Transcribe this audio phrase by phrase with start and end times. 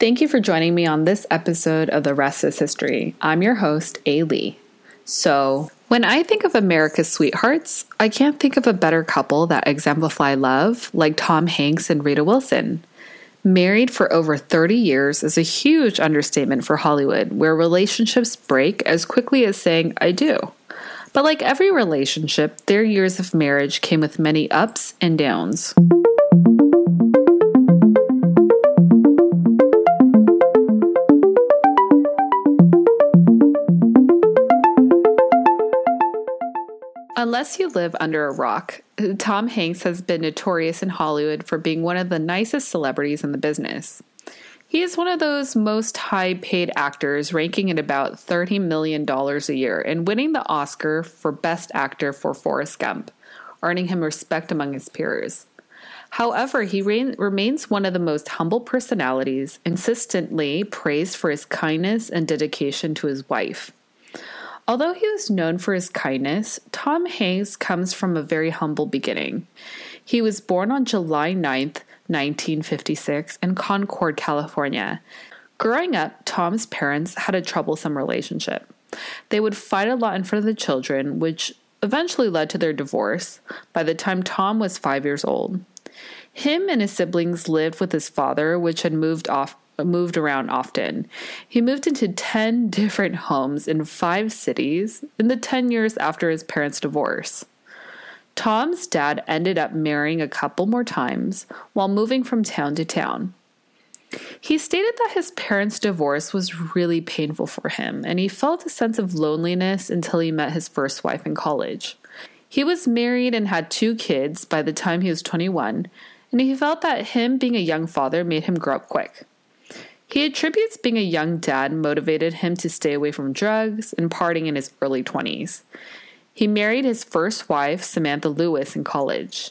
[0.00, 3.16] Thank you for joining me on this episode of The Rest is History.
[3.20, 4.22] I'm your host, A.
[4.22, 4.56] Lee.
[5.04, 9.66] So, when I think of America's sweethearts, I can't think of a better couple that
[9.66, 12.84] exemplify love like Tom Hanks and Rita Wilson.
[13.42, 19.04] Married for over 30 years is a huge understatement for Hollywood, where relationships break as
[19.04, 20.38] quickly as saying, I do.
[21.12, 25.74] But like every relationship, their years of marriage came with many ups and downs.
[37.38, 38.82] Unless you live under a rock,
[39.18, 43.30] Tom Hanks has been notorious in Hollywood for being one of the nicest celebrities in
[43.30, 44.02] the business.
[44.66, 49.52] He is one of those most high paid actors, ranking at about $30 million a
[49.52, 53.12] year and winning the Oscar for Best Actor for Forrest Gump,
[53.62, 55.46] earning him respect among his peers.
[56.10, 62.10] However, he re- remains one of the most humble personalities, insistently praised for his kindness
[62.10, 63.70] and dedication to his wife.
[64.68, 69.46] Although he was known for his kindness, Tom Hanks comes from a very humble beginning.
[70.04, 75.00] He was born on July 9th, 1956, in Concord, California.
[75.56, 78.70] Growing up, Tom's parents had a troublesome relationship.
[79.30, 82.74] They would fight a lot in front of the children, which eventually led to their
[82.74, 83.40] divorce
[83.72, 85.60] by the time Tom was five years old.
[86.30, 91.06] Him and his siblings lived with his father, which had moved off moved around often.
[91.48, 96.44] He moved into 10 different homes in five cities in the 10 years after his
[96.44, 97.44] parents' divorce.
[98.34, 103.34] Tom's dad ended up marrying a couple more times while moving from town to town.
[104.40, 108.70] He stated that his parents' divorce was really painful for him, and he felt a
[108.70, 111.98] sense of loneliness until he met his first wife in college.
[112.48, 115.88] He was married and had two kids by the time he was 21,
[116.32, 119.26] and he felt that him being a young father made him grow up quick.
[120.08, 124.46] He attributes being a young dad motivated him to stay away from drugs and partying
[124.46, 125.60] in his early 20s.
[126.32, 129.50] He married his first wife, Samantha Lewis, in college.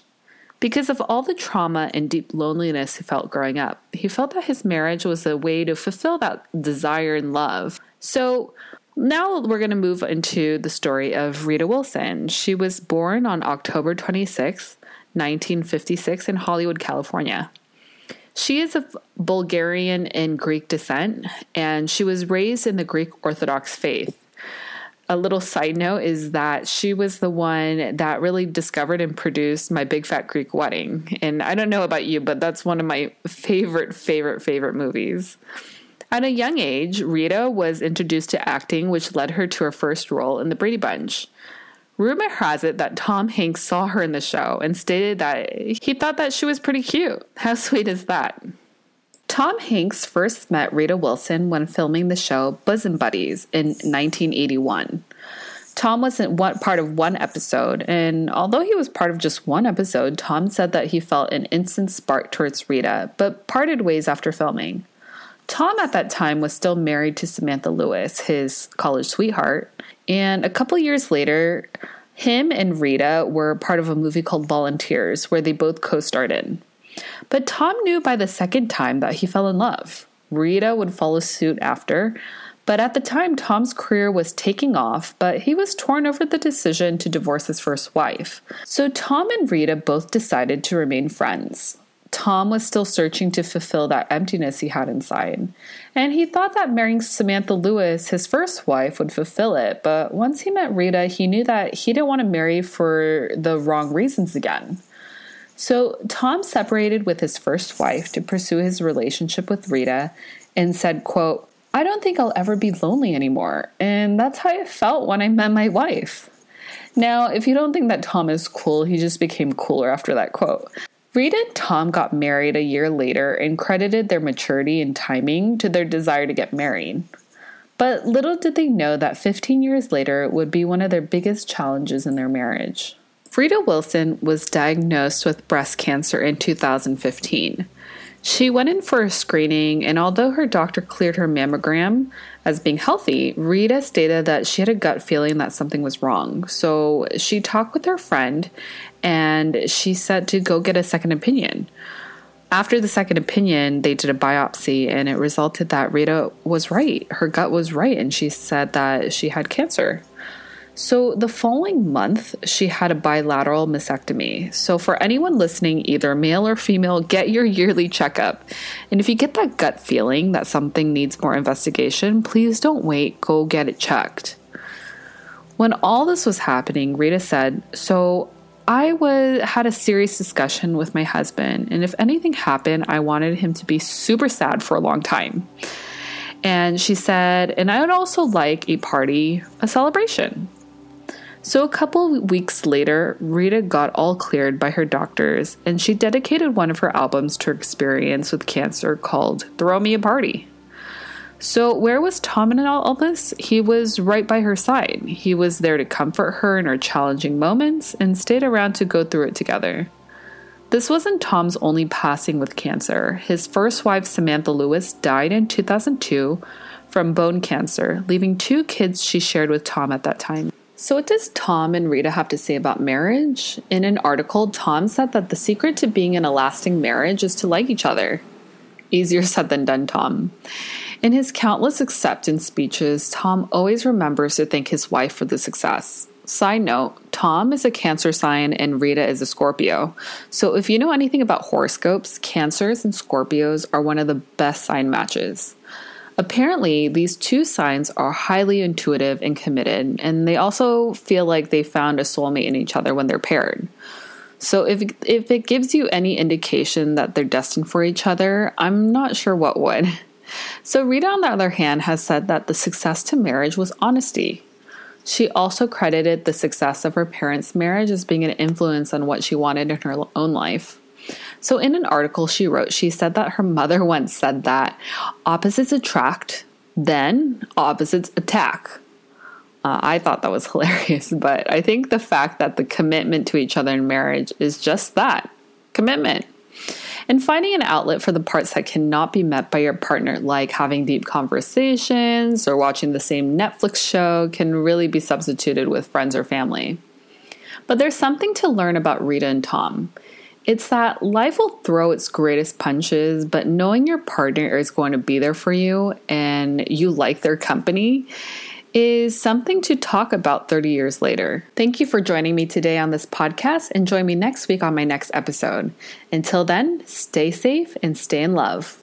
[0.60, 4.46] Because of all the trauma and deep loneliness he felt growing up, he felt that
[4.46, 7.80] his marriage was a way to fulfill that desire and love.
[8.00, 8.54] So
[8.96, 12.30] now we're going to move into the story of Rita Wilson.
[12.30, 14.78] She was born on October 26,
[15.14, 17.52] 1956, in Hollywood, California.
[18.38, 21.26] She is of Bulgarian and Greek descent,
[21.56, 24.16] and she was raised in the Greek Orthodox faith.
[25.10, 29.72] A little side note is that she was the one that really discovered and produced
[29.72, 31.18] My Big Fat Greek Wedding.
[31.24, 35.38] And I don't know about you, but that's one of my favorite, favorite, favorite movies.
[36.12, 40.12] At a young age, Rita was introduced to acting, which led her to her first
[40.12, 41.28] role in The Brady Bunch.
[41.98, 45.94] Rumor has it that Tom Hanks saw her in the show and stated that he
[45.94, 47.28] thought that she was pretty cute.
[47.38, 48.44] How sweet is that?
[49.28, 55.04] Tom Hanks first met Rita Wilson when filming the show Bosom Buddies in 1981.
[55.76, 59.68] Tom wasn't one part of one episode, and although he was part of just one
[59.68, 64.32] episode, Tom said that he felt an instant spark towards Rita, but parted ways after
[64.32, 64.86] filming.
[65.48, 69.72] Tom at that time was still married to Samantha Lewis, his college sweetheart,
[70.08, 71.70] and a couple years later,
[72.14, 76.32] him and Rita were part of a movie called Volunteers, where they both co starred
[76.32, 76.62] in.
[77.30, 80.08] But Tom knew by the second time that he fell in love.
[80.32, 82.20] Rita would follow suit after,
[82.66, 86.38] but at the time, Tom's career was taking off, but he was torn over the
[86.38, 88.42] decision to divorce his first wife.
[88.66, 91.78] So Tom and Rita both decided to remain friends.
[92.18, 95.48] Tom was still searching to fulfill that emptiness he had inside.
[95.94, 99.84] And he thought that marrying Samantha Lewis, his first wife, would fulfill it.
[99.84, 103.60] But once he met Rita, he knew that he didn't want to marry for the
[103.60, 104.80] wrong reasons again.
[105.56, 110.10] So Tom separated with his first wife to pursue his relationship with Rita
[110.56, 113.72] and said, quote, I don't think I'll ever be lonely anymore.
[113.80, 116.32] And that's how I felt when I met my wife.
[116.96, 120.34] Now, if you don't think that Tom is cool, he just became cooler after that
[120.34, 120.72] quote.
[121.14, 125.70] Rita and Tom got married a year later and credited their maturity and timing to
[125.70, 127.04] their desire to get married.
[127.78, 131.48] But little did they know that 15 years later would be one of their biggest
[131.48, 132.98] challenges in their marriage.
[133.36, 137.68] Rita Wilson was diagnosed with breast cancer in 2015.
[138.28, 142.12] She went in for a screening, and although her doctor cleared her mammogram
[142.44, 146.46] as being healthy, Rita stated that she had a gut feeling that something was wrong.
[146.50, 148.50] So she talked with her friend
[149.02, 151.70] and she said to go get a second opinion.
[152.52, 157.08] After the second opinion, they did a biopsy and it resulted that Rita was right.
[157.10, 160.04] Her gut was right, and she said that she had cancer.
[160.78, 164.54] So, the following month, she had a bilateral mastectomy.
[164.54, 168.44] So, for anyone listening, either male or female, get your yearly checkup.
[168.92, 173.20] And if you get that gut feeling that something needs more investigation, please don't wait,
[173.22, 174.36] go get it checked.
[175.56, 178.30] When all this was happening, Rita said, So
[178.68, 183.40] I was had a serious discussion with my husband, and if anything happened, I wanted
[183.40, 185.48] him to be super sad for a long time.
[186.44, 190.48] And she said, and I would also like a party, a celebration.
[191.48, 196.58] So, a couple weeks later, Rita got all cleared by her doctors and she dedicated
[196.58, 200.50] one of her albums to her experience with cancer called Throw Me a Party.
[201.40, 203.34] So, where was Tom in all this?
[203.40, 205.04] He was right by her side.
[205.08, 209.06] He was there to comfort her in her challenging moments and stayed around to go
[209.06, 209.90] through it together.
[210.72, 213.14] This wasn't Tom's only passing with cancer.
[213.14, 216.42] His first wife, Samantha Lewis, died in 2002
[216.90, 220.52] from bone cancer, leaving two kids she shared with Tom at that time.
[220.80, 223.60] So, what does Tom and Rita have to say about marriage?
[223.72, 227.34] In an article, Tom said that the secret to being in a lasting marriage is
[227.38, 228.22] to like each other.
[228.92, 230.32] Easier said than done, Tom.
[231.02, 236.08] In his countless acceptance speeches, Tom always remembers to thank his wife for the success.
[236.26, 239.96] Side note Tom is a Cancer sign and Rita is a Scorpio.
[240.30, 244.66] So, if you know anything about horoscopes, Cancers and Scorpios are one of the best
[244.66, 245.56] sign matches.
[246.20, 251.62] Apparently, these two signs are highly intuitive and committed, and they also feel like they
[251.62, 253.68] found a soulmate in each other when they're paired.
[254.40, 258.92] So, if, if it gives you any indication that they're destined for each other, I'm
[258.92, 259.88] not sure what would.
[260.62, 264.44] So, Rita, on the other hand, has said that the success to marriage was honesty.
[265.06, 269.24] She also credited the success of her parents' marriage as being an influence on what
[269.24, 270.82] she wanted in her own life.
[271.48, 274.78] So, in an article she wrote, she said that her mother once said that
[275.26, 276.44] opposites attract,
[276.76, 278.70] then opposites attack.
[279.64, 283.38] Uh, I thought that was hilarious, but I think the fact that the commitment to
[283.38, 285.30] each other in marriage is just that
[285.72, 286.26] commitment.
[287.08, 290.52] And finding an outlet for the parts that cannot be met by your partner, like
[290.52, 296.14] having deep conversations or watching the same Netflix show, can really be substituted with friends
[296.14, 296.78] or family.
[297.68, 299.94] But there's something to learn about Rita and Tom.
[300.48, 304.98] It's that life will throw its greatest punches, but knowing your partner is going to
[304.98, 308.08] be there for you and you like their company
[308.74, 311.44] is something to talk about 30 years later.
[311.56, 314.74] Thank you for joining me today on this podcast and join me next week on
[314.74, 315.74] my next episode.
[316.14, 318.78] Until then, stay safe and stay in love.